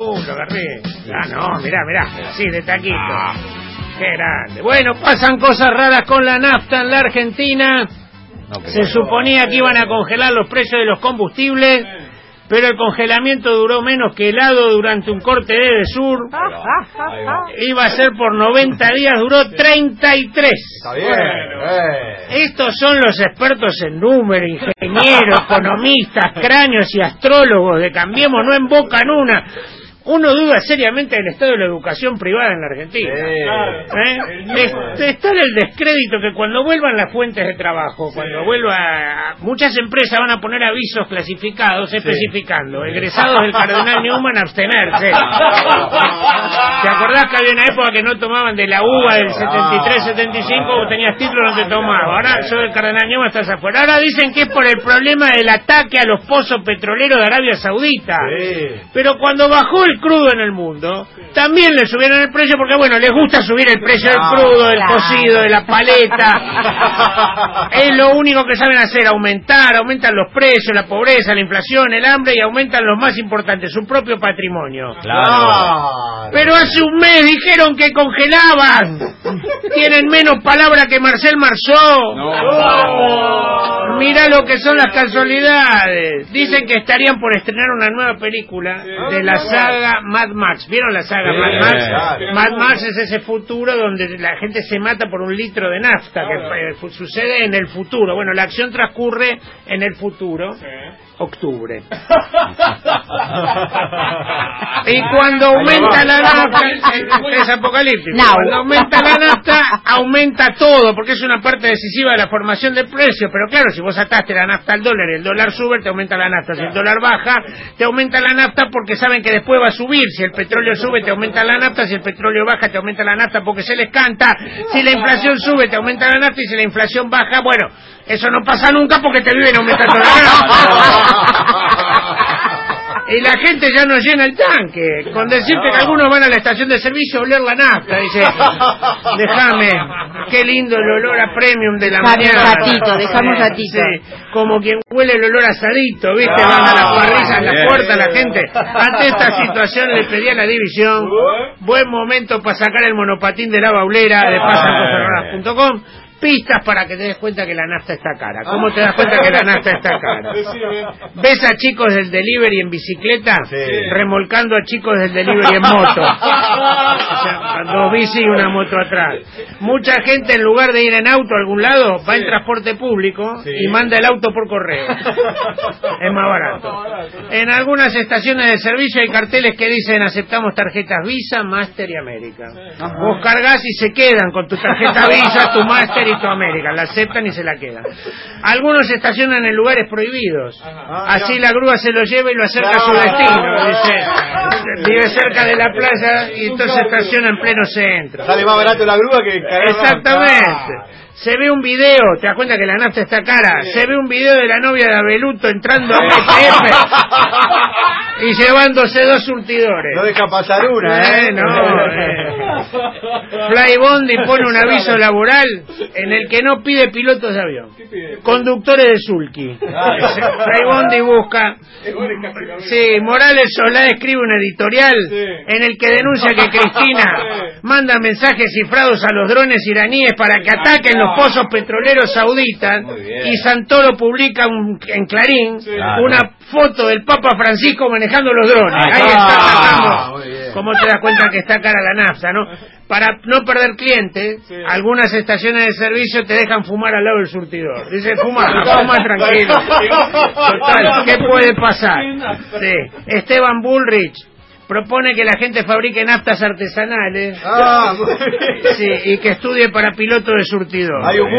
Uh, 0.00 0.14
lo 0.14 0.32
agarré. 0.32 0.80
Ah, 1.12 1.26
no, 1.26 1.60
mirá, 1.60 1.78
mirá. 1.84 2.32
Sí, 2.36 2.48
de 2.48 2.62
taquito. 2.62 2.94
Qué 3.98 4.06
grande. 4.12 4.62
Bueno, 4.62 4.92
pasan 4.94 5.40
cosas 5.40 5.70
raras 5.74 6.02
con 6.06 6.24
la 6.24 6.38
nafta 6.38 6.82
en 6.82 6.90
la 6.90 7.00
Argentina. 7.00 7.88
Se 8.66 8.84
suponía 8.84 9.48
que 9.48 9.56
iban 9.56 9.76
a 9.76 9.88
congelar 9.88 10.32
los 10.32 10.48
precios 10.48 10.82
de 10.82 10.84
los 10.84 11.00
combustibles, 11.00 11.84
pero 12.48 12.68
el 12.68 12.76
congelamiento 12.76 13.52
duró 13.56 13.82
menos 13.82 14.14
que 14.14 14.28
helado 14.28 14.70
durante 14.70 15.10
un 15.10 15.18
corte 15.18 15.52
de 15.52 15.84
sur. 15.86 16.30
Iba 17.66 17.84
a 17.84 17.90
ser 17.90 18.12
por 18.12 18.36
90 18.36 18.92
días, 18.94 19.18
duró 19.18 19.50
33. 19.50 20.48
Está 20.76 20.94
bien. 20.94 21.10
Eh. 21.10 22.44
Estos 22.44 22.76
son 22.78 23.00
los 23.00 23.18
expertos 23.18 23.74
en 23.84 23.98
números, 23.98 24.48
ingenieros, 24.48 25.40
economistas, 25.50 26.34
cráneos 26.34 26.86
y 26.94 27.00
astrólogos 27.00 27.80
de 27.80 27.90
Cambiemos, 27.90 28.44
no 28.46 28.54
embocan 28.54 29.10
una. 29.10 29.44
Uno 30.08 30.32
duda 30.34 30.58
seriamente 30.66 31.16
del 31.16 31.26
estado 31.28 31.52
de 31.52 31.58
la 31.58 31.66
educación 31.66 32.18
privada 32.18 32.54
en 32.54 32.60
la 32.62 32.66
Argentina. 32.68 33.12
¿Eh? 33.14 33.44
Está 35.06 35.30
en 35.32 35.36
el 35.36 35.54
descrédito 35.54 36.18
que 36.22 36.32
cuando 36.34 36.64
vuelvan 36.64 36.96
las 36.96 37.12
fuentes 37.12 37.46
de 37.46 37.52
trabajo, 37.54 38.10
cuando 38.14 38.42
vuelva... 38.42 39.36
Muchas 39.40 39.76
empresas 39.76 40.18
van 40.18 40.30
a 40.30 40.40
poner 40.40 40.64
avisos 40.64 41.06
clasificados 41.08 41.92
especificando, 41.92 42.86
egresados 42.86 43.42
del 43.42 43.52
Cardenal 43.52 44.02
Newman, 44.02 44.38
abstenerse. 44.38 45.10
¿Te 46.82 46.90
acordás 46.90 47.26
que 47.26 47.36
había 47.36 47.52
una 47.52 47.66
época 47.66 47.90
que 47.92 48.02
no 48.02 48.18
tomaban 48.18 48.56
de 48.56 48.66
la 48.66 48.82
uva 48.82 49.14
del 49.14 49.28
73-75 49.28 50.86
o 50.86 50.88
tenías 50.88 51.18
título 51.18 51.50
no 51.50 51.54
te 51.54 51.66
tomaba? 51.66 52.16
Ahora 52.16 52.40
yo 52.50 52.58
del 52.60 52.72
Cardenal 52.72 53.06
Newman 53.08 53.28
estás 53.28 53.50
afuera. 53.50 53.80
Ahora 53.80 53.98
dicen 53.98 54.32
que 54.32 54.42
es 54.42 54.48
por 54.48 54.66
el 54.66 54.80
problema 54.82 55.28
del 55.36 55.50
ataque 55.50 55.98
a 55.98 56.06
los 56.06 56.24
pozos 56.24 56.62
petroleros 56.64 57.18
de 57.18 57.24
Arabia 57.24 57.56
Saudita. 57.56 58.16
Sí. 58.38 58.68
Pero 58.94 59.18
cuando 59.18 59.50
bajó 59.50 59.84
el 59.84 59.97
crudo 59.98 60.32
en 60.32 60.40
el 60.40 60.52
mundo, 60.52 61.06
también 61.34 61.74
le 61.74 61.86
subieron 61.86 62.20
el 62.20 62.30
precio 62.30 62.54
porque, 62.56 62.76
bueno, 62.76 62.98
les 62.98 63.10
gusta 63.10 63.42
subir 63.42 63.68
el 63.68 63.80
precio 63.80 64.10
del 64.10 64.18
crudo, 64.18 64.68
del 64.68 64.76
claro. 64.76 64.94
cocido, 64.94 65.42
de 65.42 65.48
la 65.48 65.66
paleta. 65.66 67.68
es 67.72 67.96
lo 67.96 68.16
único 68.16 68.44
que 68.44 68.56
saben 68.56 68.78
hacer, 68.78 69.06
aumentar, 69.06 69.76
aumentan 69.76 70.14
los 70.14 70.32
precios, 70.32 70.74
la 70.74 70.86
pobreza, 70.86 71.34
la 71.34 71.40
inflación, 71.40 71.92
el 71.92 72.04
hambre 72.04 72.34
y 72.36 72.40
aumentan 72.40 72.84
los 72.84 72.98
más 72.98 73.16
importantes, 73.18 73.72
su 73.72 73.86
propio 73.86 74.18
patrimonio. 74.18 74.96
Claro. 75.02 76.30
Pero 76.32 76.54
hace 76.54 76.82
un 76.82 76.96
mes 76.96 77.24
dijeron 77.24 77.76
que 77.76 77.92
congelaban. 77.92 78.98
Tienen 79.74 80.06
menos 80.06 80.42
palabra 80.42 80.86
que 80.86 81.00
Marcel 81.00 81.36
Marceau. 81.36 82.14
Mira 83.98 84.28
lo 84.28 84.44
que 84.44 84.58
son 84.58 84.76
las 84.76 84.92
casualidades. 84.92 86.30
Dicen 86.32 86.66
que 86.66 86.78
estarían 86.78 87.18
por 87.18 87.36
estrenar 87.36 87.66
una 87.76 87.88
nueva 87.88 88.18
película 88.18 88.84
de 89.10 89.22
la 89.22 89.38
saga 89.38 89.87
Mad 90.02 90.28
Max. 90.30 90.66
¿Vieron 90.68 90.92
la 90.92 91.02
saga 91.02 91.32
Sí, 91.32 91.38
Mad 91.38 91.60
Max? 91.60 91.88
claro. 91.88 92.34
Mad 92.34 92.52
Max 92.58 92.82
es 92.84 92.96
ese 92.96 93.20
futuro 93.20 93.76
donde 93.76 94.18
la 94.18 94.36
gente 94.38 94.62
se 94.62 94.78
mata 94.78 95.08
por 95.10 95.20
un 95.22 95.34
litro 95.34 95.68
de 95.70 95.80
nafta, 95.80 96.22
que 96.26 96.34
eh, 96.70 96.74
fu- 96.74 96.90
sucede 96.90 97.44
en 97.44 97.54
el 97.54 97.68
futuro. 97.68 98.14
Bueno, 98.14 98.32
la 98.32 98.44
acción 98.44 98.70
transcurre 98.72 99.38
en 99.66 99.82
el 99.82 99.94
futuro, 99.96 100.54
octubre. 101.18 101.82
Y 104.86 105.00
cuando 105.10 105.46
aumenta 105.46 106.04
la 106.04 106.20
nafta, 106.20 106.68
es, 106.70 107.40
es 107.42 107.48
apocalíptico. 107.48 108.16
Cuando 108.16 108.54
aumenta 108.56 109.00
la 109.02 109.26
nafta, 109.26 109.60
aumenta 109.84 110.54
todo, 110.58 110.94
porque 110.94 111.12
es 111.12 111.22
una 111.22 111.40
parte 111.40 111.66
decisiva 111.66 112.12
de 112.12 112.18
la 112.18 112.28
formación 112.28 112.74
del 112.74 112.88
precio. 112.88 113.28
Pero 113.30 113.46
claro, 113.50 113.70
si 113.70 113.80
vos 113.80 113.98
ataste 113.98 114.34
la 114.34 114.46
nafta 114.46 114.74
al 114.74 114.82
dólar 114.82 115.10
y 115.10 115.16
el 115.16 115.22
dólar 115.22 115.52
sube, 115.52 115.80
te 115.80 115.88
aumenta 115.88 116.16
la 116.16 116.28
nafta. 116.28 116.54
Si 116.54 116.62
el 116.62 116.72
dólar 116.72 117.00
baja, 117.00 117.42
te 117.76 117.84
aumenta 117.84 118.20
la 118.20 118.32
nafta 118.34 118.68
porque 118.70 118.96
saben 118.96 119.22
que 119.22 119.32
después 119.32 119.60
va 119.60 119.68
a 119.68 119.72
subir. 119.72 120.04
Si 120.16 120.22
el 120.22 120.32
petróleo 120.32 120.74
sube, 120.74 121.02
te 121.02 121.10
aumenta 121.10 121.44
la 121.44 121.58
nafta. 121.58 121.86
Si 121.86 121.94
el 121.94 122.02
petróleo 122.02 122.44
baja, 122.46 122.68
te 122.70 122.78
aumenta 122.78 123.04
la 123.04 123.16
nafta 123.16 123.42
porque 123.42 123.62
se 123.62 123.76
les 123.76 123.90
canta. 123.90 124.26
Si 124.72 124.82
la 124.82 124.92
inflación 124.92 125.38
sube, 125.38 125.68
te 125.68 125.76
aumenta 125.76 126.08
la 126.08 126.18
nafta. 126.18 126.40
Y 126.40 126.46
si 126.46 126.56
la 126.56 126.62
inflación 126.62 127.10
baja, 127.10 127.40
bueno, 127.40 127.68
eso 128.08 128.30
no 128.30 128.42
pasa 128.44 128.70
nunca 128.72 129.00
porque 129.02 129.20
te 129.20 129.30
viven 129.34 129.56
aumentando 129.56 129.94
la 129.94 130.04
nafta. 130.04 131.58
Y 133.10 133.22
la 133.22 133.32
gente 133.38 133.68
ya 133.74 133.86
no 133.86 133.96
llena 133.96 134.26
el 134.26 134.36
tanque. 134.36 135.10
Con 135.14 135.28
decirte 135.28 135.70
que 135.72 135.78
algunos 135.78 136.10
van 136.10 136.24
a 136.24 136.28
la 136.28 136.36
estación 136.36 136.68
de 136.68 136.78
servicio 136.78 137.20
a 137.20 137.22
oler 137.22 137.40
la 137.40 137.54
nafta. 137.54 137.96
Dice, 137.96 138.20
déjame, 139.16 139.70
qué 140.30 140.44
lindo 140.44 140.76
el 140.76 140.90
olor 140.90 141.18
a 141.18 141.32
premium 141.34 141.78
de 141.78 141.90
la 141.90 142.00
mañana. 142.02 142.54
ratito, 142.54 142.98
dejame 142.98 143.30
un 143.30 143.36
ratito. 143.36 143.78
Sí, 143.78 144.14
como 144.30 144.60
quien 144.60 144.80
huele 144.90 145.14
el 145.14 145.24
olor 145.24 145.42
asadito, 145.42 146.14
¿viste? 146.16 146.34
Van 146.36 146.68
a 146.68 146.74
la 146.74 147.00
parrilla 147.00 147.38
en 147.38 147.46
la 147.46 147.66
puerta 147.66 147.96
la 147.96 148.10
gente. 148.12 148.44
Ante 148.54 149.06
esta 149.06 149.42
situación 149.42 149.88
le 149.88 150.04
pedí 150.04 150.28
a 150.28 150.34
la 150.34 150.44
división, 150.44 151.08
buen 151.60 151.88
momento 151.88 152.42
para 152.42 152.56
sacar 152.56 152.84
el 152.84 152.94
monopatín 152.94 153.50
de 153.50 153.60
la 153.62 153.72
baulera 153.72 154.30
de 154.30 154.38
pasacosagradas.com. 154.38 155.82
Pistas 156.20 156.64
para 156.64 156.86
que 156.86 156.96
te 156.96 157.02
des 157.04 157.16
cuenta 157.18 157.46
que 157.46 157.54
la 157.54 157.66
nafta 157.66 157.92
está 157.94 158.10
cara. 158.18 158.42
¿Cómo 158.44 158.72
te 158.72 158.80
das 158.80 158.94
cuenta 158.94 159.18
que 159.20 159.30
la 159.30 159.40
nafta 159.40 159.70
está 159.76 159.90
cara? 160.00 160.32
¿Ves 161.14 161.44
a 161.44 161.56
chicos 161.56 161.94
del 161.94 162.10
delivery 162.10 162.60
en 162.60 162.70
bicicleta? 162.70 163.36
Sí. 163.48 163.56
Remolcando 163.90 164.56
a 164.56 164.62
chicos 164.64 164.98
del 164.98 165.12
delivery 165.12 165.56
en 165.56 165.62
moto. 165.62 166.00
O 166.00 167.22
sea, 167.22 167.62
dos 167.64 167.92
bici 167.92 168.20
y 168.20 168.24
una 168.28 168.48
moto 168.48 168.76
atrás. 168.80 169.16
Mucha 169.60 169.92
gente 170.04 170.34
en 170.34 170.42
lugar 170.42 170.72
de 170.72 170.82
ir 170.82 170.92
en 170.94 171.06
auto 171.08 171.34
a 171.34 171.38
algún 171.40 171.62
lado, 171.62 172.02
va 172.08 172.16
en 172.16 172.24
transporte 172.26 172.74
público 172.74 173.36
Sí. 173.44 173.50
y 173.64 173.68
manda 173.68 173.96
el 173.96 174.04
auto 174.04 174.32
por 174.32 174.48
correo. 174.48 174.86
Es 174.90 176.12
más 176.12 176.28
barato. 176.28 176.84
En 177.30 177.50
algunas 177.50 177.94
estaciones 177.94 178.50
de 178.50 178.58
servicio 178.58 179.00
hay 179.02 179.08
carteles 179.08 179.54
que 179.56 179.68
dicen 179.68 180.02
aceptamos 180.02 180.54
tarjetas 180.54 180.98
Visa, 181.06 181.42
Master 181.44 181.88
y 181.90 181.96
América. 181.96 182.44
Vos 183.00 183.18
cargas 183.22 183.60
y 183.64 183.72
se 183.74 183.92
quedan 183.92 184.30
con 184.32 184.46
tu 184.48 184.56
tarjeta 184.56 185.06
Visa, 185.08 185.52
tu 185.52 185.60
Master 185.64 186.07
América. 186.22 186.72
La 186.72 186.82
aceptan 186.82 187.26
y 187.26 187.32
se 187.32 187.44
la 187.44 187.56
quedan. 187.56 187.84
Algunos 188.42 188.90
estacionan 188.90 189.44
en 189.44 189.54
lugares 189.54 189.88
prohibidos. 189.88 190.62
Así 191.06 191.38
la 191.38 191.50
grúa 191.52 191.76
se 191.76 191.92
lo 191.92 192.04
lleva 192.04 192.30
y 192.30 192.34
lo 192.34 192.44
acerca 192.44 192.70
a 192.70 192.80
su 192.80 192.92
destino. 192.92 193.68
Dice, 193.68 194.88
vive 194.88 195.08
cerca 195.08 195.44
de 195.44 195.56
la 195.56 195.72
playa 195.72 196.32
y 196.34 196.46
entonces 196.46 196.78
estaciona 196.84 197.28
en 197.30 197.38
pleno 197.38 197.64
centro. 197.64 198.24
Sale 198.24 198.44
más 198.44 198.56
barato 198.56 198.84
la 198.84 198.96
grúa 198.96 199.18
que. 199.24 199.36
Exactamente. 199.36 201.07
Se 201.20 201.36
ve 201.36 201.50
un 201.50 201.60
video, 201.60 201.98
te 202.20 202.28
das 202.28 202.36
cuenta 202.36 202.56
que 202.56 202.64
la 202.64 202.76
nafta 202.76 203.00
está 203.02 203.22
cara. 203.24 203.60
Se 203.72 203.86
ve 203.86 203.96
un 203.98 204.06
video 204.06 204.34
de 204.36 204.46
la 204.46 204.58
novia 204.60 204.86
de 204.88 204.94
Abeluto 204.94 205.48
entrando 205.48 205.92
a 205.94 205.98
MTF 205.98 206.62
y 208.22 208.34
llevándose 208.40 209.02
dos 209.04 209.24
surtidores. 209.24 209.96
No 209.96 210.04
deja 210.04 210.26
pasar 210.28 210.68
una, 210.70 211.00
Eh, 211.00 211.28
¿eh? 211.28 211.32
no, 211.32 211.86
eh. 211.92 212.34
Fly 213.50 213.76
Bondi 213.78 214.16
pone 214.26 214.46
un 214.46 214.56
aviso 214.56 214.96
laboral 214.96 215.46
en 215.94 216.12
el 216.12 216.28
que 216.28 216.40
no 216.42 216.62
pide 216.62 216.88
pilotos 216.90 217.34
de 217.34 217.40
avión. 217.40 217.70
Conductores 218.22 218.86
de 218.86 218.98
Sulky. 218.98 219.58
Fly 219.58 220.64
Bondi 220.66 221.00
busca. 221.00 221.56
Sí, 222.60 223.00
Morales 223.02 223.48
Solá 223.54 223.86
escribe 223.86 224.20
un 224.20 224.32
editorial 224.32 224.94
en 225.48 225.62
el 225.62 225.76
que 225.78 225.88
denuncia 225.88 226.30
que 226.34 226.48
Cristina 226.58 227.12
manda 227.62 227.98
mensajes 227.98 228.52
cifrados 228.52 229.02
a 229.04 229.12
los 229.12 229.28
drones 229.28 229.64
iraníes 229.66 230.12
para 230.16 230.40
que 230.42 230.50
ataquen 230.50 230.98
los 230.98 231.07
pozos 231.16 231.46
petroleros 231.50 232.12
sauditas 232.12 232.84
y 233.24 233.36
Santoro 233.38 233.96
publica 233.96 234.46
un- 234.46 234.78
en 234.86 235.06
Clarín 235.06 235.58
una 236.02 236.30
foto 236.50 236.86
del 236.88 237.04
Papa 237.04 237.36
Francisco 237.36 237.88
manejando 237.90 238.32
los 238.32 238.48
drones. 238.48 238.74
Ahí 238.86 238.92
Ahí 239.02 239.08
está. 239.08 239.36
Ah. 239.38 240.12
¿Cómo 240.54 240.72
te 240.72 240.86
das 240.86 240.98
cuenta 241.00 241.28
que 241.30 241.38
está 241.38 241.60
cara 241.60 241.80
la 241.82 242.02
nafta, 242.04 242.32
no? 242.32 242.46
Para 242.88 243.18
no 243.24 243.44
perder 243.44 243.76
clientes, 243.76 244.40
algunas 244.66 245.12
estaciones 245.12 245.66
de 245.66 245.72
servicio 245.72 246.24
te 246.24 246.34
dejan 246.34 246.64
fumar 246.64 246.94
al 246.94 247.04
lado 247.04 247.18
del 247.18 247.26
surtidor. 247.26 247.90
Dice, 247.90 248.16
fuma, 248.16 248.46
fuma 248.80 248.94
tranquilo. 248.96 249.54
Total, 250.34 251.04
¿qué 251.04 251.16
puede 251.18 251.54
pasar? 251.54 252.02
Sí. 252.60 252.72
Esteban 253.06 253.60
Bullrich 253.60 254.16
propone 254.68 255.14
que 255.14 255.24
la 255.24 255.32
gente 255.38 255.64
fabrique 255.64 256.04
naftas 256.04 256.42
artesanales 256.42 257.40
Ah, 257.44 257.94
sí, 258.76 258.86
y 259.06 259.18
que 259.18 259.30
estudie 259.30 259.70
para 259.70 259.92
piloto 259.92 260.30
de 260.32 260.44
surtidor. 260.44 261.02
Hay 261.04 261.18
un 261.18 261.30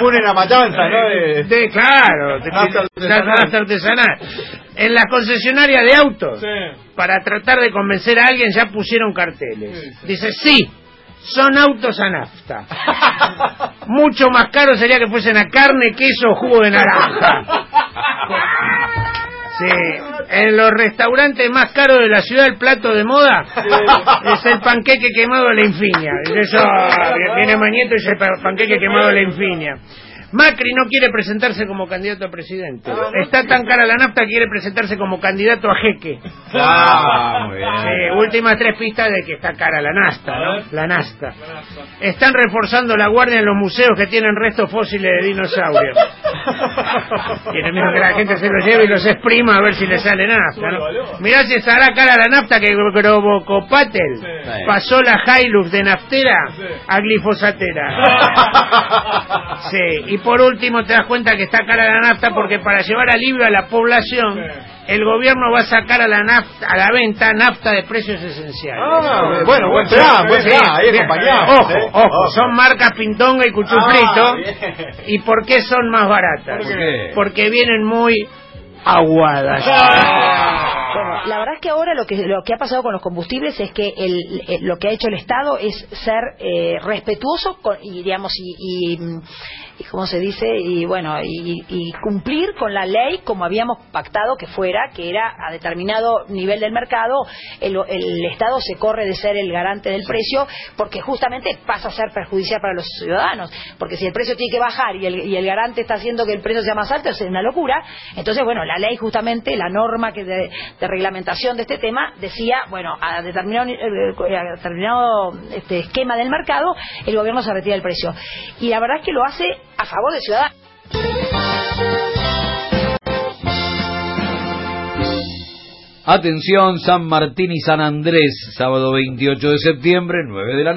moon 0.00 0.14
en 0.16 0.24
la 0.24 0.32
matanza, 0.32 0.88
¿no? 0.88 1.08
De- 1.08 1.44
De, 1.44 1.68
claro, 1.68 2.40
de, 2.40 2.50
Nafta 2.50 2.80
artesanal. 2.80 3.24
nafta- 3.26 3.42
nafta 3.42 3.58
artesanal. 3.58 4.18
En 4.76 4.94
las 4.94 5.04
concesionarias 5.10 5.84
de 5.84 5.94
autos, 6.00 6.42
para 6.96 7.20
tratar 7.22 7.60
de 7.60 7.70
convencer 7.70 8.18
a 8.18 8.26
alguien, 8.28 8.48
ya 8.54 8.66
pusieron 8.66 9.12
carteles. 9.12 10.02
Dice, 10.04 10.32
sí, 10.32 10.68
son 11.20 11.56
autos 11.58 12.00
a 12.00 12.10
nafta. 12.10 12.64
Mucho 13.86 14.28
más 14.30 14.46
caro 14.50 14.74
sería 14.76 14.98
que 14.98 15.06
fuesen 15.08 15.36
a 15.36 15.48
carne, 15.48 15.92
queso 15.96 16.30
o 16.30 16.34
jugo 16.36 16.60
de 16.62 16.70
naranja. 16.70 17.42
Sí, 19.56 19.66
en 20.30 20.56
los 20.56 20.70
restaurantes 20.70 21.50
más 21.50 21.72
caros 21.72 21.98
de 22.00 22.08
la 22.08 22.22
ciudad, 22.22 22.46
el 22.46 22.56
plato 22.56 22.94
de 22.94 23.04
moda 23.04 23.44
es 24.34 24.46
el 24.46 24.60
panqueque 24.60 25.08
quemado 25.14 25.48
a 25.48 25.54
la 25.54 25.64
infinia. 25.64 26.12
Dice 26.26 26.40
Eso, 26.40 26.58
viene 27.36 27.56
Mañeto 27.56 27.94
y 27.94 27.98
dice 28.02 28.16
"Pa- 28.16 28.42
panqueque 28.42 28.78
quemado 28.78 29.08
a 29.08 29.12
la 29.12 29.20
infinia. 29.22 29.76
Macri 30.34 30.72
no 30.74 30.86
quiere 30.88 31.10
presentarse 31.10 31.64
como 31.66 31.86
candidato 31.86 32.24
a 32.26 32.28
presidente. 32.28 32.90
Está 33.22 33.46
tan 33.46 33.64
cara 33.64 33.86
la 33.86 33.94
nafta 33.94 34.22
que 34.22 34.28
quiere 34.28 34.48
presentarse 34.48 34.98
como 34.98 35.20
candidato 35.20 35.70
a 35.70 35.76
jeque. 35.76 36.18
Ah, 36.52 37.46
muy 37.46 37.58
bien. 37.58 37.68
Sí, 37.82 38.18
últimas 38.18 38.58
tres 38.58 38.76
pistas 38.76 39.10
de 39.12 39.22
que 39.24 39.34
está 39.34 39.52
cara 39.54 39.80
la 39.80 39.92
nasta, 39.92 40.32
A 40.34 40.38
¿no? 40.40 40.62
La 40.72 40.86
nasta. 40.88 41.32
Están 42.00 42.34
reforzando 42.34 42.96
la 42.96 43.06
guardia 43.08 43.38
en 43.38 43.44
los 43.46 43.54
museos 43.56 43.96
que 43.96 44.08
tienen 44.08 44.34
restos 44.34 44.70
fósiles 44.70 45.10
de 45.20 45.28
dinosaurios. 45.28 45.96
Tienen 47.52 47.72
miedo 47.72 47.92
que 47.92 48.00
la 48.00 48.14
gente 48.14 48.36
se 48.36 48.48
los 48.48 48.64
lleve 48.64 48.84
y 48.84 48.88
los 48.88 49.06
exprima 49.06 49.56
a 49.56 49.62
ver 49.62 49.74
si 49.74 49.86
le 49.86 49.98
sale 49.98 50.26
nafta, 50.26 50.70
¿no? 50.70 51.18
Mirá 51.20 51.44
si 51.44 51.54
estará 51.54 51.94
cara 51.94 52.16
la 52.16 52.40
nafta 52.40 52.58
que 52.58 52.74
Grobocopatel 52.74 54.00
Sí. 54.44 54.50
pasó 54.66 55.00
la 55.02 55.22
Hilux 55.40 55.70
de 55.70 55.82
naftera 55.82 56.36
a 56.88 57.00
glifosatera. 57.00 58.02
Sí, 59.70 60.04
y 60.14 60.18
por 60.24 60.40
último 60.40 60.82
te 60.84 60.94
das 60.94 61.06
cuenta 61.06 61.36
que 61.36 61.44
está 61.44 61.58
cara 61.66 61.84
la 62.00 62.00
nafta 62.08 62.30
porque 62.34 62.58
para 62.58 62.80
llevar 62.80 63.10
alivio 63.10 63.44
a 63.44 63.50
la 63.50 63.66
población, 63.68 64.40
el 64.88 65.04
gobierno 65.04 65.52
va 65.52 65.60
a 65.60 65.64
sacar 65.64 66.00
a 66.02 66.08
la 66.08 66.22
nafta, 66.22 66.66
a 66.66 66.76
la 66.76 66.90
venta 66.92 67.32
nafta 67.34 67.72
de 67.72 67.82
precios 67.84 68.20
esenciales. 68.22 68.82
Ah, 68.84 69.42
bueno, 69.44 69.70
buen 69.70 69.86
plan, 69.86 70.26
buen 70.26 70.42
Sí, 70.42 70.48
plan, 70.48 70.76
ahí 70.76 70.90
bien. 70.90 71.04
acompañamos. 71.04 71.60
Ojo, 71.60 71.72
¿eh? 71.72 71.90
ojo, 71.92 72.30
son 72.34 72.52
marcas 72.54 72.92
Pintonga 72.96 73.44
y 73.46 73.50
Ah, 73.50 73.52
Cuchufrito. 73.52 74.34
bien. 74.36 74.94
¿Y 75.06 75.18
por 75.20 75.44
qué 75.46 75.60
son 75.62 75.88
más 75.90 76.08
baratas? 76.08 76.58
¿Por 76.66 76.68
qué? 76.76 77.12
Porque 77.14 77.50
vienen 77.50 77.84
muy 77.84 78.14
aguadas. 78.84 79.64
Bueno, 79.64 81.24
la 81.26 81.38
verdad 81.38 81.54
es 81.54 81.60
que 81.60 81.70
ahora 81.70 81.94
lo 81.94 82.06
que 82.06 82.16
lo 82.16 82.42
que 82.44 82.54
ha 82.54 82.56
pasado 82.58 82.82
con 82.82 82.92
los 82.92 83.02
combustibles 83.02 83.58
es 83.58 83.72
que 83.72 83.92
el, 83.96 84.42
eh, 84.46 84.58
lo 84.60 84.76
que 84.76 84.88
ha 84.88 84.92
hecho 84.92 85.08
el 85.08 85.14
Estado 85.14 85.58
es 85.58 85.74
ser 86.04 86.22
eh, 86.38 86.76
respetuoso 86.84 87.58
con, 87.62 87.78
y 87.82 88.02
digamos 88.02 88.32
y, 88.36 88.92
y, 88.92 88.96
mm, 88.98 89.22
y 89.78 89.84
cómo 89.84 90.06
se 90.06 90.18
dice 90.18 90.46
y 90.56 90.84
bueno 90.84 91.16
y, 91.22 91.92
cumplir 92.02 92.54
con 92.58 92.74
la 92.74 92.86
ley 92.86 93.20
como 93.24 93.44
habíamos 93.44 93.78
pactado 93.92 94.36
que 94.36 94.46
fuera 94.46 94.90
que 94.94 95.08
era 95.08 95.34
a 95.38 95.52
determinado 95.52 96.26
nivel 96.28 96.60
del 96.60 96.72
mercado 96.72 97.14
el, 97.60 97.76
el 97.88 98.24
Estado 98.26 98.60
se 98.60 98.76
corre 98.76 99.06
de 99.06 99.14
ser 99.14 99.36
el 99.36 99.50
garante 99.50 99.90
del 99.90 100.04
precio 100.06 100.46
porque 100.76 101.00
justamente 101.00 101.58
pasa 101.66 101.88
a 101.88 101.90
ser 101.90 102.10
perjudicial 102.12 102.60
para 102.60 102.74
los 102.74 102.86
ciudadanos. 102.98 103.50
Porque 103.78 103.96
si 103.96 104.06
el 104.06 104.12
precio 104.12 104.36
tiene 104.36 104.52
que 104.52 104.60
bajar 104.60 104.96
y 104.96 105.06
el, 105.06 105.20
y 105.26 105.36
el 105.36 105.46
garante 105.46 105.80
está 105.82 105.94
haciendo 105.94 106.26
que 106.26 106.32
el 106.32 106.40
precio 106.40 106.62
sea 106.62 106.74
más 106.74 106.90
alto 106.90 107.10
es 107.10 107.20
una 107.20 107.42
locura. 107.42 107.82
Entonces 108.16 108.44
bueno 108.44 108.64
la 108.64 108.78
ley 108.78 108.96
justamente 108.96 109.56
la 109.56 109.68
norma 109.68 110.12
que 110.12 110.24
de, 110.24 110.50
de 110.80 110.86
reglamentación 110.86 111.56
de 111.56 111.62
este 111.62 111.78
tema 111.78 112.14
decía 112.20 112.58
bueno 112.70 112.96
a 113.00 113.22
determinado 113.22 113.68
eh, 113.68 114.36
a 114.36 114.56
determinado 114.56 115.32
este 115.54 115.80
esquema 115.80 116.16
del 116.16 116.30
mercado 116.30 116.74
el 117.06 117.16
gobierno 117.16 117.42
se 117.42 117.52
retira 117.52 117.76
el 117.76 117.82
precio. 117.82 118.14
Y 118.60 118.68
la 118.68 118.80
verdad 118.80 118.98
es 118.98 119.04
que 119.04 119.12
lo 119.12 119.24
hace 119.24 119.44
a 119.84 119.86
favor 119.86 120.12
del 120.12 120.22
ciudadano 120.22 120.54
Atención, 126.06 126.78
San 126.80 127.06
Martín 127.06 127.50
y 127.50 127.60
San 127.60 127.80
Andrés, 127.80 128.52
sábado 128.56 128.92
28 128.92 129.50
de 129.50 129.58
septiembre, 129.58 130.18
9 130.26 130.54
de 130.54 130.64
la 130.64 130.64
noche. 130.64 130.72